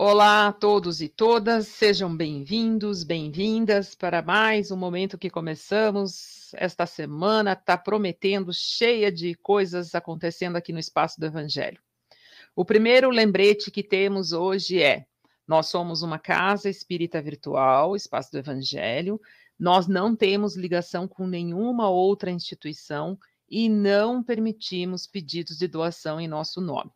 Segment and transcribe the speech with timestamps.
[0.00, 6.54] Olá a todos e todas, sejam bem-vindos, bem-vindas para mais um momento que começamos.
[6.54, 11.80] Esta semana está prometendo cheia de coisas acontecendo aqui no Espaço do Evangelho.
[12.54, 15.04] O primeiro lembrete que temos hoje é:
[15.44, 19.20] nós somos uma casa espírita virtual, Espaço do Evangelho,
[19.58, 23.18] nós não temos ligação com nenhuma outra instituição
[23.50, 26.92] e não permitimos pedidos de doação em nosso nome.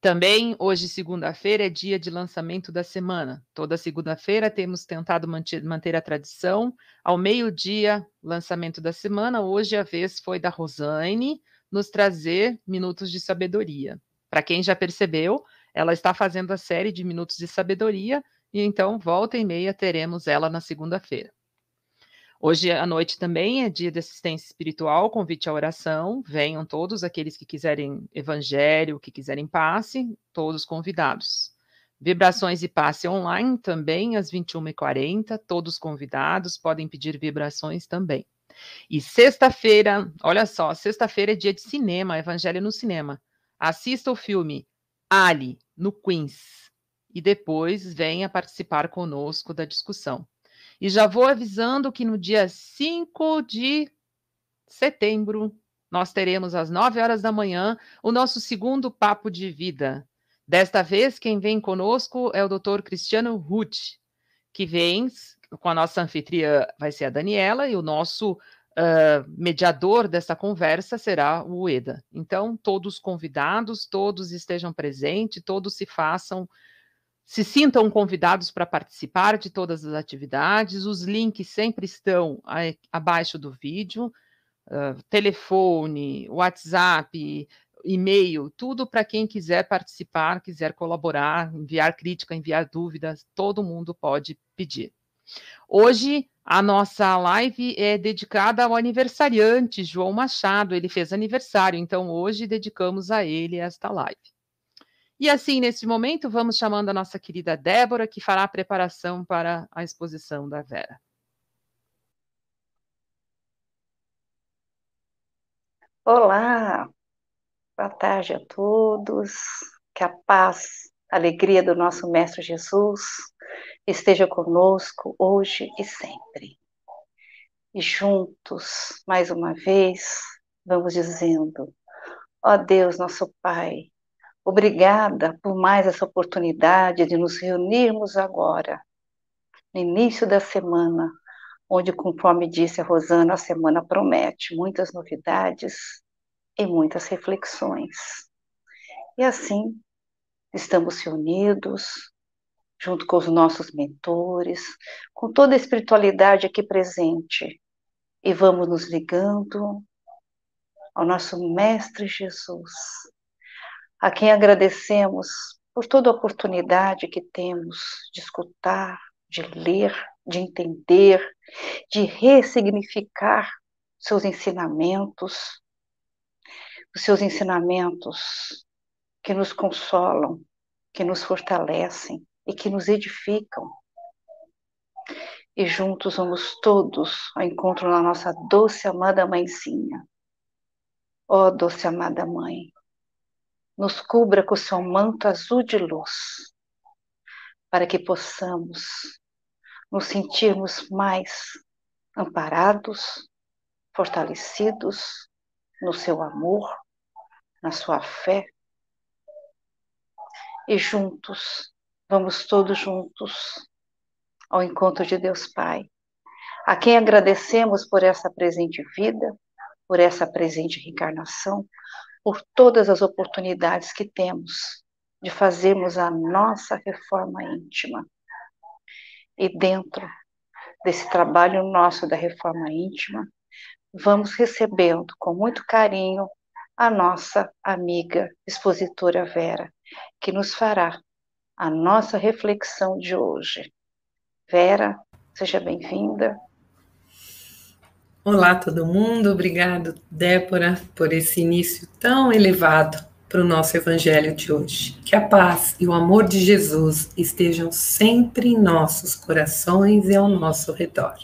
[0.00, 3.44] Também, hoje, segunda-feira, é dia de lançamento da semana.
[3.52, 6.74] Toda segunda-feira temos tentado manter, a tradição.
[7.04, 9.42] Ao meio-dia, lançamento da semana.
[9.42, 14.00] Hoje a vez foi da Rosane nos trazer minutos de sabedoria.
[14.30, 15.44] Para quem já percebeu,
[15.74, 18.24] ela está fazendo a série de minutos de sabedoria,
[18.54, 21.30] e então, volta e meia, teremos ela na segunda-feira.
[22.42, 26.22] Hoje à noite também é dia de assistência espiritual, convite à oração.
[26.26, 31.52] Venham todos aqueles que quiserem evangelho, que quiserem passe, todos convidados.
[32.00, 38.24] Vibrações e passe online também às 21h40, todos convidados, podem pedir vibrações também.
[38.88, 43.20] E sexta-feira, olha só, sexta-feira é dia de cinema, evangelho no cinema.
[43.58, 44.66] Assista o filme
[45.10, 46.70] Ali, no Queens,
[47.14, 50.26] e depois venha participar conosco da discussão.
[50.80, 53.90] E já vou avisando que no dia 5 de
[54.66, 55.54] setembro,
[55.90, 60.08] nós teremos às 9 horas da manhã o nosso segundo papo de vida.
[60.46, 62.82] Desta vez, quem vem conosco é o Dr.
[62.82, 63.98] Cristiano Ruth,
[64.52, 65.08] que vem
[65.60, 70.96] com a nossa anfitriã, vai ser a Daniela, e o nosso uh, mediador dessa conversa
[70.96, 72.02] será o Eda.
[72.12, 76.48] Então, todos convidados, todos estejam presentes, todos se façam
[77.30, 80.84] se sintam convidados para participar de todas as atividades.
[80.84, 82.42] Os links sempre estão
[82.90, 84.12] abaixo do vídeo.
[84.66, 87.48] Uh, telefone, WhatsApp,
[87.84, 94.36] e-mail, tudo para quem quiser participar, quiser colaborar, enviar crítica, enviar dúvidas, todo mundo pode
[94.56, 94.92] pedir.
[95.68, 102.48] Hoje a nossa live é dedicada ao aniversariante João Machado, ele fez aniversário, então hoje
[102.48, 104.18] dedicamos a ele esta live.
[105.20, 109.68] E assim, nesse momento, vamos chamando a nossa querida Débora, que fará a preparação para
[109.70, 110.98] a exposição da Vera.
[116.02, 116.88] Olá,
[117.76, 119.34] boa tarde a todos,
[119.94, 123.02] que a paz, a alegria do nosso Mestre Jesus
[123.86, 126.58] esteja conosco hoje e sempre.
[127.74, 130.22] E juntos, mais uma vez,
[130.64, 131.74] vamos dizendo:
[132.42, 133.89] ó Deus, nosso Pai,
[134.44, 138.80] Obrigada por mais essa oportunidade de nos reunirmos agora,
[139.72, 141.10] no início da semana,
[141.68, 146.02] onde, conforme disse a Rosana, a semana promete muitas novidades
[146.58, 147.96] e muitas reflexões.
[149.16, 149.78] E assim,
[150.54, 152.10] estamos reunidos,
[152.80, 154.64] junto com os nossos mentores,
[155.12, 157.60] com toda a espiritualidade aqui presente,
[158.22, 159.84] e vamos nos ligando
[160.94, 162.72] ao nosso Mestre Jesus
[164.00, 165.28] a quem agradecemos
[165.74, 167.78] por toda a oportunidade que temos
[168.12, 169.94] de escutar, de ler,
[170.26, 171.20] de entender,
[171.92, 173.50] de ressignificar
[173.98, 175.60] seus ensinamentos,
[176.94, 178.66] os seus ensinamentos
[179.22, 180.42] que nos consolam,
[180.92, 183.70] que nos fortalecem e que nos edificam.
[185.54, 190.04] E juntos vamos todos ao encontro da nossa doce amada mãezinha.
[191.28, 192.72] Ó oh, doce amada mãe,
[193.80, 196.52] nos cubra com o seu manto azul de luz,
[197.70, 198.84] para que possamos
[199.90, 201.30] nos sentirmos mais
[202.14, 203.26] amparados,
[203.96, 205.30] fortalecidos
[205.80, 206.70] no seu amor,
[207.62, 208.44] na sua fé.
[210.68, 211.72] E juntos,
[212.06, 213.66] vamos todos juntos
[214.50, 215.90] ao encontro de Deus Pai,
[216.66, 219.34] a quem agradecemos por essa presente vida,
[219.88, 221.66] por essa presente reencarnação,
[222.24, 224.82] por todas as oportunidades que temos
[225.22, 228.06] de fazermos a nossa reforma íntima.
[229.36, 230.06] E dentro
[230.84, 233.26] desse trabalho nosso da reforma íntima,
[233.92, 236.28] vamos recebendo com muito carinho
[236.76, 239.70] a nossa amiga expositora Vera,
[240.20, 240.98] que nos fará
[241.56, 243.70] a nossa reflexão de hoje.
[244.50, 244.98] Vera,
[245.34, 246.38] seja bem-vinda.
[248.22, 249.32] Olá, todo mundo.
[249.32, 254.98] Obrigado, Débora, por esse início tão elevado para o nosso evangelho de hoje.
[255.06, 260.28] Que a paz e o amor de Jesus estejam sempre em nossos corações e ao
[260.28, 261.14] nosso redor.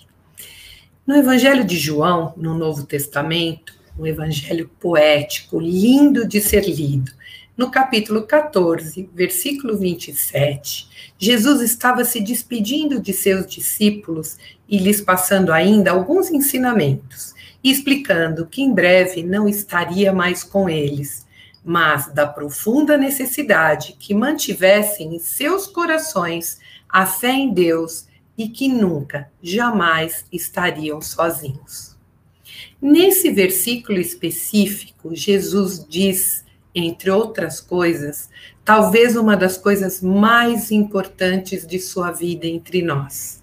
[1.07, 7.13] No evangelho de João, no Novo Testamento, um evangelho poético, lindo de ser lido,
[7.57, 14.37] no capítulo 14, versículo 27, Jesus estava se despedindo de seus discípulos
[14.69, 21.27] e lhes passando ainda alguns ensinamentos, explicando que em breve não estaria mais com eles,
[21.65, 28.07] mas da profunda necessidade que mantivessem em seus corações a fé em Deus
[28.37, 31.97] e que nunca, jamais estariam sozinhos.
[32.81, 36.45] Nesse versículo específico, Jesus diz
[36.79, 38.29] entre outras coisas,
[38.63, 43.43] talvez uma das coisas mais importantes de sua vida entre nós.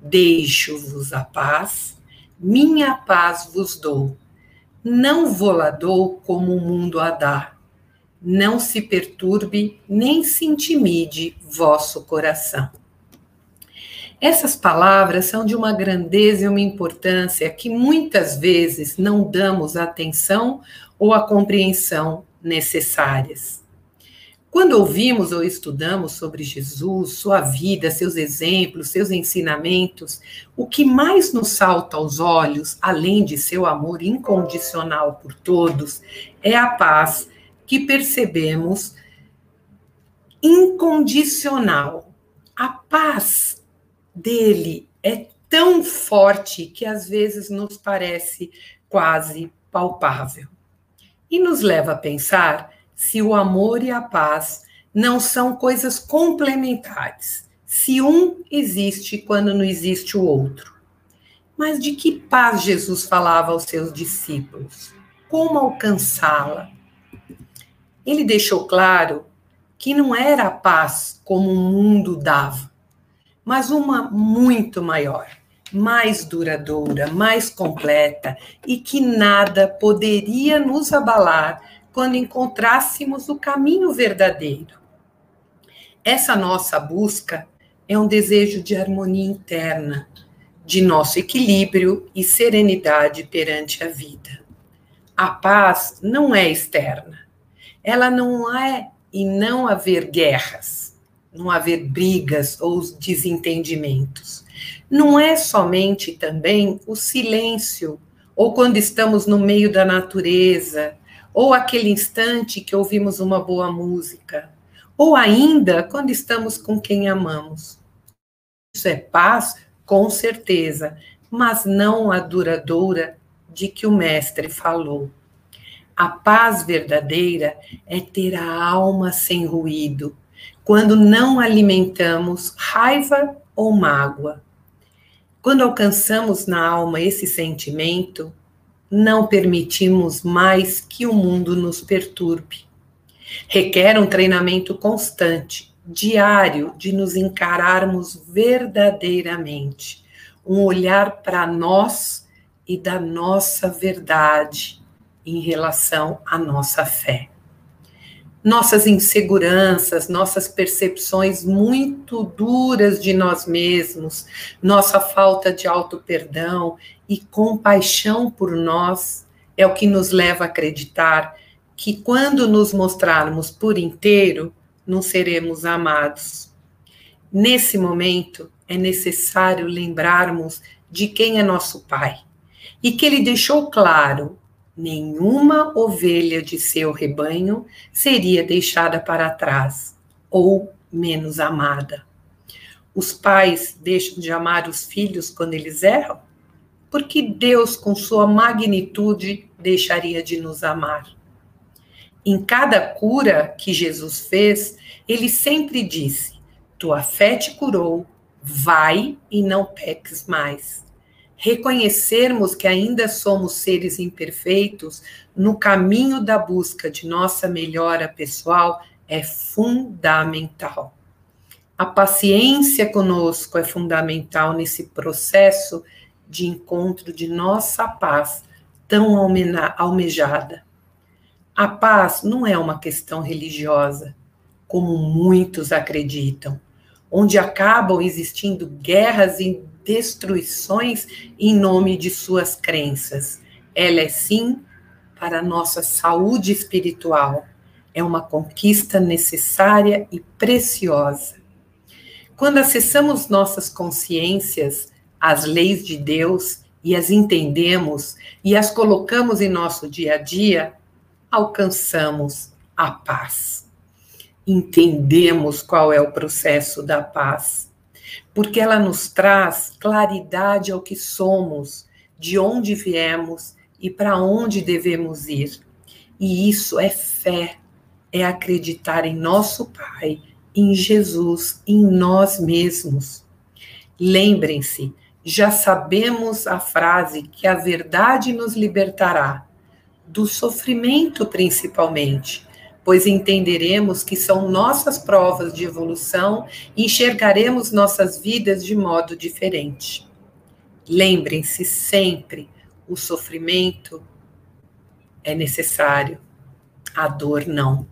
[0.00, 1.98] Deixo-vos a paz,
[2.38, 4.16] minha paz vos dou.
[4.82, 7.52] Não vou-la dou como o mundo a dá.
[8.22, 12.70] Não se perturbe, nem se intimide vosso coração.
[14.18, 20.62] Essas palavras são de uma grandeza e uma importância que muitas vezes não damos atenção
[20.98, 23.60] ou a compreensão necessárias.
[24.50, 30.20] Quando ouvimos ou estudamos sobre Jesus, sua vida, seus exemplos, seus ensinamentos,
[30.56, 36.02] o que mais nos salta aos olhos, além de seu amor incondicional por todos,
[36.42, 37.28] é a paz
[37.64, 38.96] que percebemos
[40.42, 42.12] incondicional.
[42.56, 43.62] A paz
[44.12, 48.50] dele é tão forte que às vezes nos parece
[48.88, 50.48] quase palpável
[51.30, 57.48] e nos leva a pensar se o amor e a paz não são coisas complementares,
[57.64, 60.74] se um existe quando não existe o outro.
[61.56, 64.92] Mas de que paz Jesus falava aos seus discípulos?
[65.28, 66.70] Como alcançá-la?
[68.04, 69.26] Ele deixou claro
[69.78, 72.70] que não era a paz como o mundo dava,
[73.44, 75.39] mas uma muito maior
[75.72, 78.36] mais duradoura, mais completa
[78.66, 81.60] e que nada poderia nos abalar
[81.92, 84.78] quando encontrássemos o caminho verdadeiro.
[86.04, 87.46] Essa nossa busca
[87.88, 90.08] é um desejo de harmonia interna,
[90.64, 94.40] de nosso equilíbrio e serenidade perante a vida.
[95.16, 97.18] A paz não é externa.
[97.82, 100.96] Ela não é e não haver guerras,
[101.32, 104.44] não haver brigas ou desentendimentos
[104.90, 108.00] não é somente também o silêncio,
[108.34, 110.96] ou quando estamos no meio da natureza,
[111.32, 114.50] ou aquele instante que ouvimos uma boa música,
[114.98, 117.78] ou ainda quando estamos com quem amamos.
[118.74, 119.56] Isso é paz,
[119.86, 120.96] com certeza,
[121.30, 123.16] mas não a duradoura
[123.48, 125.10] de que o Mestre falou.
[125.96, 127.56] A paz verdadeira
[127.86, 130.16] é ter a alma sem ruído,
[130.64, 134.42] quando não alimentamos raiva ou mágoa.
[135.42, 138.32] Quando alcançamos na alma esse sentimento,
[138.90, 142.66] não permitimos mais que o mundo nos perturbe.
[143.48, 150.04] Requer um treinamento constante, diário, de nos encararmos verdadeiramente,
[150.44, 152.28] um olhar para nós
[152.66, 154.82] e da nossa verdade
[155.24, 157.30] em relação à nossa fé
[158.42, 164.26] nossas inseguranças, nossas percepções muito duras de nós mesmos,
[164.62, 166.76] nossa falta de auto-perdão
[167.08, 169.26] e compaixão por nós
[169.56, 171.36] é o que nos leva a acreditar
[171.76, 174.54] que quando nos mostrarmos por inteiro,
[174.86, 176.50] não seremos amados.
[177.32, 182.18] Nesse momento, é necessário lembrarmos de quem é nosso Pai
[182.82, 184.38] e que ele deixou claro
[184.80, 189.96] nenhuma ovelha de seu rebanho seria deixada para trás
[190.30, 192.04] ou menos amada.
[192.94, 196.18] Os pais deixam de amar os filhos quando eles erram?
[196.90, 201.06] Porque Deus, com sua magnitude, deixaria de nos amar.
[202.24, 206.40] Em cada cura que Jesus fez, ele sempre disse:
[206.78, 208.06] Tua fé te curou,
[208.42, 210.89] vai e não peques mais
[211.42, 215.02] reconhecermos que ainda somos seres imperfeitos
[215.34, 220.94] no caminho da busca de nossa melhora pessoal é fundamental.
[221.78, 225.82] A paciência conosco é fundamental nesse processo
[226.28, 228.44] de encontro de nossa paz
[228.86, 229.16] tão
[229.78, 230.62] almejada.
[231.56, 234.14] A paz não é uma questão religiosa,
[234.68, 236.60] como muitos acreditam,
[237.10, 243.40] onde acabam existindo guerras e destruições em nome de suas crenças.
[243.74, 244.60] Ela é sim
[245.18, 247.44] para a nossa saúde espiritual.
[247.92, 251.34] É uma conquista necessária e preciosa.
[252.36, 259.48] Quando acessamos nossas consciências, as leis de Deus e as entendemos e as colocamos em
[259.48, 260.74] nosso dia a dia,
[261.30, 263.68] alcançamos a paz.
[264.46, 267.69] Entendemos qual é o processo da paz,
[268.34, 271.86] porque ela nos traz claridade ao que somos,
[272.18, 275.60] de onde viemos e para onde devemos ir.
[276.18, 277.56] E isso é fé,
[278.12, 280.20] é acreditar em nosso Pai,
[280.54, 283.24] em Jesus, em nós mesmos.
[283.98, 284.92] Lembrem-se,
[285.24, 289.46] já sabemos a frase que a verdade nos libertará,
[290.06, 292.46] do sofrimento principalmente,
[292.90, 300.08] pois entenderemos que são nossas provas de evolução e enxergaremos nossas vidas de modo diferente.
[300.88, 302.50] Lembrem-se sempre,
[302.88, 304.02] o sofrimento
[305.22, 306.18] é necessário,
[306.92, 307.86] a dor não.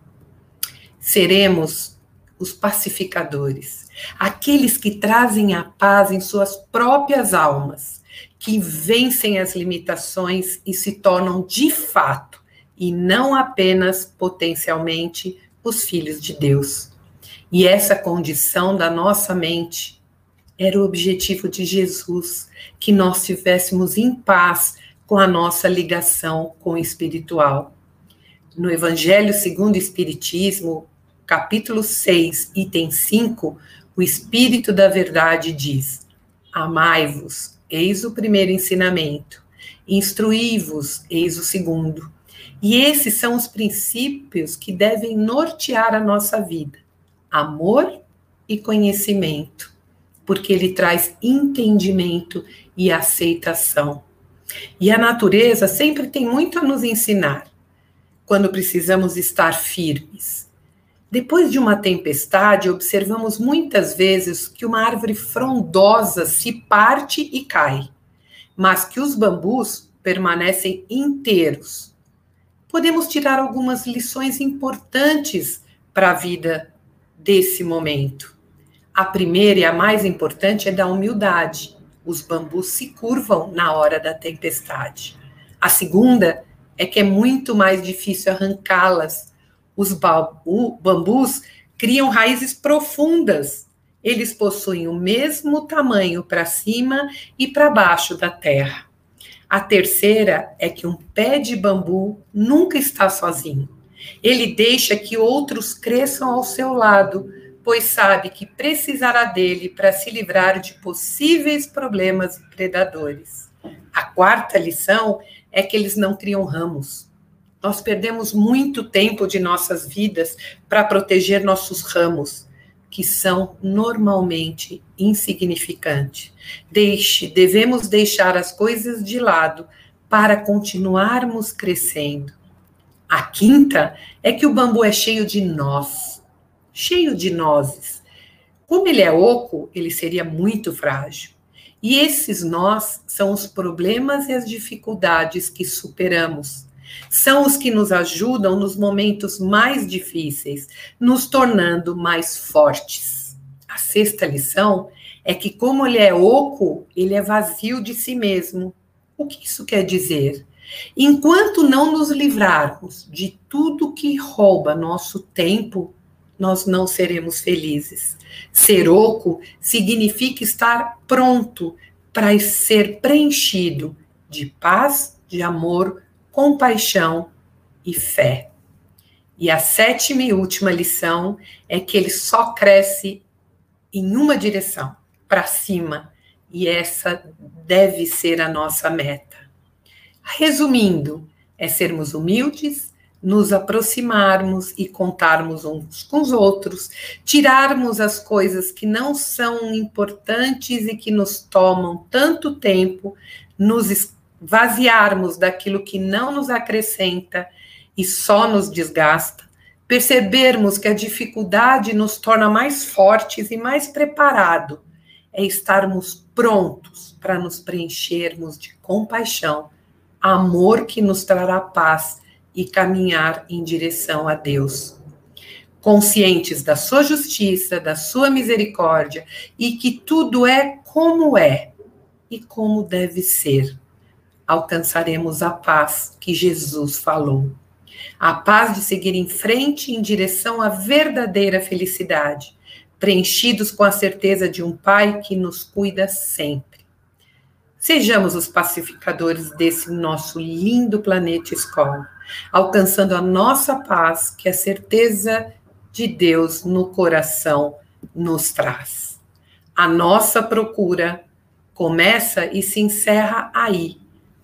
[0.99, 1.97] Seremos
[2.37, 3.87] os pacificadores,
[4.19, 8.03] aqueles que trazem a paz em suas próprias almas,
[8.37, 12.28] que vencem as limitações e se tornam de fato,
[12.79, 16.89] e não apenas potencialmente, os filhos de Deus.
[17.51, 20.01] E essa condição da nossa mente
[20.57, 26.71] era o objetivo de Jesus, que nós estivéssemos em paz com a nossa ligação com
[26.71, 27.75] o espiritual.
[28.55, 30.87] No Evangelho segundo o Espiritismo,
[31.25, 33.57] capítulo 6, item 5,
[33.95, 36.07] o Espírito da Verdade diz:
[36.51, 39.43] Amai-vos, eis o primeiro ensinamento,
[39.87, 42.11] instruí-vos, eis o segundo.
[42.61, 46.79] E esses são os princípios que devem nortear a nossa vida:
[47.31, 48.01] amor
[48.47, 49.73] e conhecimento,
[50.25, 52.43] porque ele traz entendimento
[52.75, 54.03] e aceitação.
[54.79, 57.47] E a natureza sempre tem muito a nos ensinar
[58.25, 60.49] quando precisamos estar firmes.
[61.11, 67.89] Depois de uma tempestade, observamos muitas vezes que uma árvore frondosa se parte e cai,
[68.55, 71.95] mas que os bambus permanecem inteiros.
[72.69, 75.61] Podemos tirar algumas lições importantes
[75.93, 76.73] para a vida
[77.17, 78.37] desse momento.
[78.93, 81.75] A primeira e a mais importante é da humildade.
[82.05, 85.17] Os bambus se curvam na hora da tempestade.
[85.59, 86.45] A segunda
[86.77, 89.29] é que é muito mais difícil arrancá-las
[89.79, 91.41] os bambus
[91.77, 93.65] criam raízes profundas.
[94.03, 97.07] Eles possuem o mesmo tamanho para cima
[97.37, 98.88] e para baixo da terra.
[99.49, 103.67] A terceira é que um pé de bambu nunca está sozinho.
[104.21, 110.11] Ele deixa que outros cresçam ao seu lado, pois sabe que precisará dele para se
[110.11, 113.49] livrar de possíveis problemas e predadores.
[113.91, 115.19] A quarta lição
[115.51, 117.09] é que eles não criam ramos.
[117.61, 120.37] Nós perdemos muito tempo de nossas vidas
[120.69, 122.47] para proteger nossos ramos,
[122.89, 126.33] que são normalmente insignificantes.
[126.71, 129.67] Deixe, devemos deixar as coisas de lado
[130.09, 132.33] para continuarmos crescendo.
[133.07, 136.23] A quinta é que o bambu é cheio de nós,
[136.73, 138.01] cheio de nozes.
[138.65, 141.31] Como ele é oco, ele seria muito frágil.
[141.81, 146.68] E esses nós são os problemas e as dificuldades que superamos
[147.09, 150.67] são os que nos ajudam nos momentos mais difíceis,
[150.99, 153.37] nos tornando mais fortes.
[153.67, 154.89] A sexta lição
[155.23, 158.73] é que, como ele é oco, ele é vazio de si mesmo.
[159.17, 160.45] O que isso quer dizer?
[160.95, 165.93] Enquanto não nos livrarmos de tudo que rouba nosso tempo,
[166.37, 168.17] nós não seremos felizes.
[168.51, 171.75] Ser oco significa estar pronto
[172.13, 173.95] para ser preenchido
[174.29, 177.29] de paz, de amor, compaixão
[177.85, 178.51] e fé.
[179.37, 183.21] E a sétima e última lição é que ele só cresce
[183.93, 184.95] em uma direção,
[185.27, 186.11] para cima,
[186.51, 187.23] e essa
[187.65, 189.37] deve ser a nossa meta.
[190.21, 196.89] Resumindo, é sermos humildes, nos aproximarmos e contarmos uns com os outros,
[197.25, 203.15] tirarmos as coisas que não são importantes e que nos tomam tanto tempo,
[203.57, 207.47] nos vaziarmos daquilo que não nos acrescenta
[207.97, 209.49] e só nos desgasta,
[209.87, 214.79] percebermos que a dificuldade nos torna mais fortes e mais preparados,
[215.33, 219.69] é estarmos prontos para nos preenchermos de compaixão,
[220.21, 222.21] amor que nos trará paz
[222.55, 224.99] e caminhar em direção a Deus.
[225.81, 229.25] Conscientes da sua justiça, da sua misericórdia
[229.57, 231.71] e que tudo é como é
[232.29, 233.78] e como deve ser
[234.49, 237.51] alcançaremos a paz que Jesus falou.
[238.19, 242.57] A paz de seguir em frente em direção à verdadeira felicidade,
[242.99, 246.79] preenchidos com a certeza de um Pai que nos cuida sempre.
[247.77, 252.09] Sejamos os pacificadores desse nosso lindo planeta escola.
[252.51, 255.53] alcançando a nossa paz, que a certeza
[255.91, 257.75] de Deus no coração
[258.15, 259.19] nos traz.
[259.75, 261.23] A nossa procura
[261.73, 263.98] começa e se encerra aí,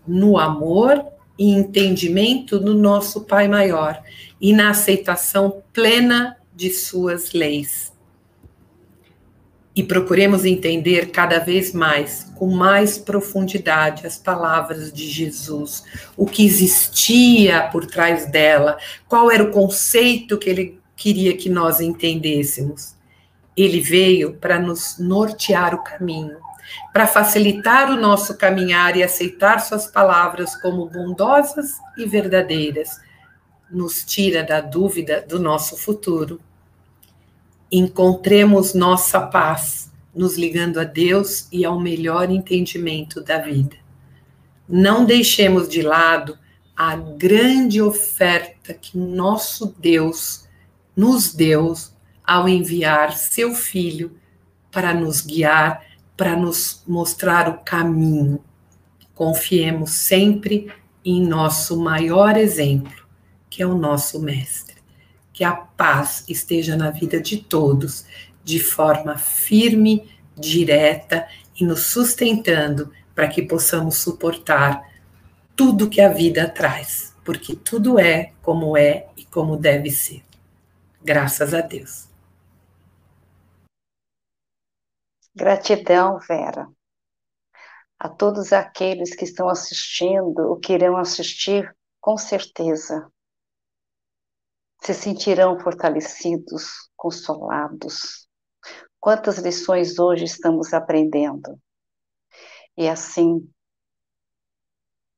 [0.08, 1.04] no amor
[1.38, 4.02] e entendimento do nosso Pai Maior
[4.40, 7.94] e na aceitação plena de suas leis.
[9.76, 15.84] E procuremos entender cada vez mais, com mais profundidade, as palavras de Jesus,
[16.16, 21.82] o que existia por trás dela, qual era o conceito que ele queria que nós
[21.82, 22.96] entendêssemos.
[23.56, 26.38] Ele veio para nos nortear o caminho,
[26.92, 33.00] para facilitar o nosso caminhar e aceitar suas palavras como bondosas e verdadeiras,
[33.70, 36.40] nos tira da dúvida do nosso futuro.
[37.72, 43.76] Encontremos nossa paz, nos ligando a Deus e ao melhor entendimento da vida.
[44.68, 46.38] Não deixemos de lado
[46.76, 50.48] a grande oferta que nosso Deus
[50.96, 51.74] nos deu
[52.26, 54.18] ao enviar seu Filho
[54.72, 55.84] para nos guiar
[56.16, 58.44] para nos mostrar o caminho.
[59.14, 60.72] Confiemos sempre
[61.04, 63.06] em nosso maior exemplo,
[63.50, 64.76] que é o nosso Mestre.
[65.32, 68.06] Que a paz esteja na vida de todos,
[68.44, 71.28] de forma firme, direta
[71.60, 74.82] e nos sustentando para que possamos suportar
[75.56, 80.22] tudo que a vida traz, porque tudo é como é e como deve ser.
[81.04, 82.05] Graças a Deus.
[85.36, 86.66] Gratidão, Vera.
[88.00, 93.12] A todos aqueles que estão assistindo ou que irão assistir, com certeza
[94.82, 98.30] se sentirão fortalecidos, consolados.
[98.98, 101.60] Quantas lições hoje estamos aprendendo.
[102.78, 103.52] E assim,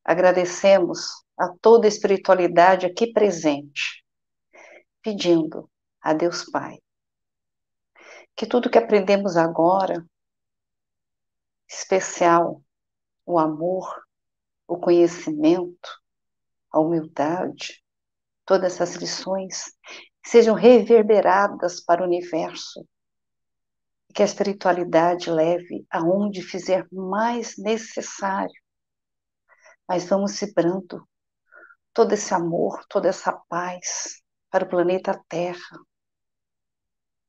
[0.04, 1.00] agradecemos
[1.38, 4.04] a toda a espiritualidade aqui presente,
[5.04, 5.70] pedindo
[6.02, 6.80] a Deus Pai
[8.38, 10.06] que tudo que aprendemos agora,
[11.68, 12.62] especial
[13.26, 13.92] o amor,
[14.68, 15.90] o conhecimento,
[16.72, 17.84] a humildade,
[18.46, 19.76] todas essas lições
[20.24, 22.88] sejam reverberadas para o universo
[24.08, 28.62] e que a espiritualidade leve aonde fizer mais necessário.
[29.88, 31.10] Mas vamos vibrando
[31.92, 34.22] todo esse amor, toda essa paz
[34.52, 35.80] para o planeta Terra,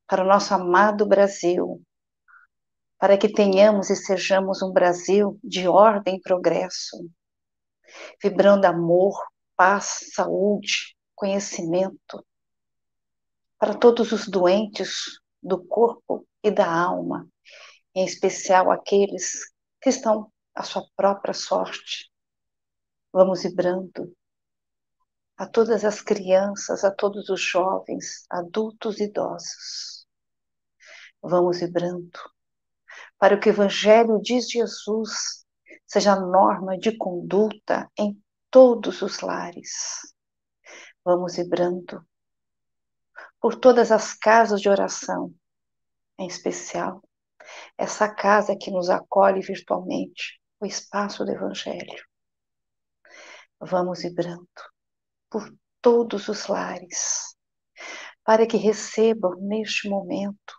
[0.08, 1.84] para o nosso amado Brasil,
[2.98, 6.96] para que tenhamos e sejamos um Brasil de ordem e progresso,
[8.20, 9.14] vibrando amor,
[9.54, 12.24] paz, saúde, conhecimento,
[13.58, 17.28] para todos os doentes do corpo e da alma,
[17.94, 22.10] em especial aqueles que estão à sua própria sorte.
[23.12, 24.16] Vamos vibrando
[25.36, 29.97] a todas as crianças, a todos os jovens, adultos e idosos
[31.22, 32.18] vamos vibrando,
[33.18, 35.44] para que o Evangelho de Jesus
[35.86, 40.14] seja norma de conduta em todos os lares.
[41.04, 42.06] Vamos vibrando
[43.40, 45.34] por todas as casas de oração,
[46.18, 47.02] em especial
[47.76, 52.04] essa casa que nos acolhe virtualmente, o espaço do Evangelho.
[53.60, 54.48] Vamos vibrando
[55.30, 55.50] por
[55.80, 57.36] todos os lares,
[58.24, 60.54] para que recebam neste momento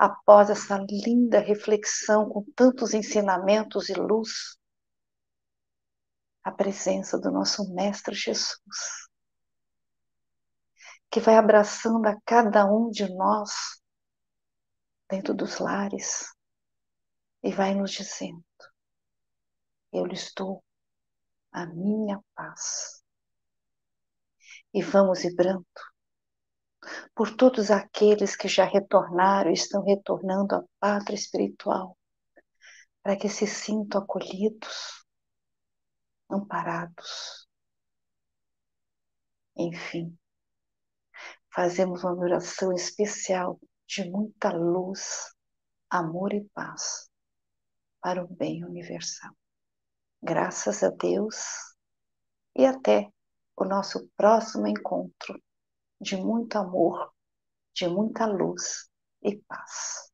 [0.00, 4.56] após essa linda reflexão com tantos ensinamentos e luz,
[6.42, 9.10] a presença do nosso Mestre Jesus,
[11.10, 13.50] que vai abraçando a cada um de nós
[15.06, 16.34] dentro dos lares
[17.42, 18.42] e vai nos dizendo:
[19.92, 20.64] Eu lhe estou
[21.52, 23.04] a minha paz.
[24.72, 25.66] E vamos vibrando
[27.14, 31.96] por todos aqueles que já retornaram e estão retornando à pátria espiritual,
[33.02, 35.04] para que se sintam acolhidos,
[36.30, 37.48] amparados.
[39.56, 40.16] Enfim,
[41.52, 45.34] fazemos uma oração especial de muita luz,
[45.90, 47.10] amor e paz
[48.00, 49.32] para o bem universal.
[50.22, 51.36] Graças a Deus
[52.56, 53.10] e até
[53.56, 55.42] o nosso próximo encontro
[56.00, 57.12] de muito amor,
[57.74, 58.90] de muita luz
[59.22, 60.09] e paz.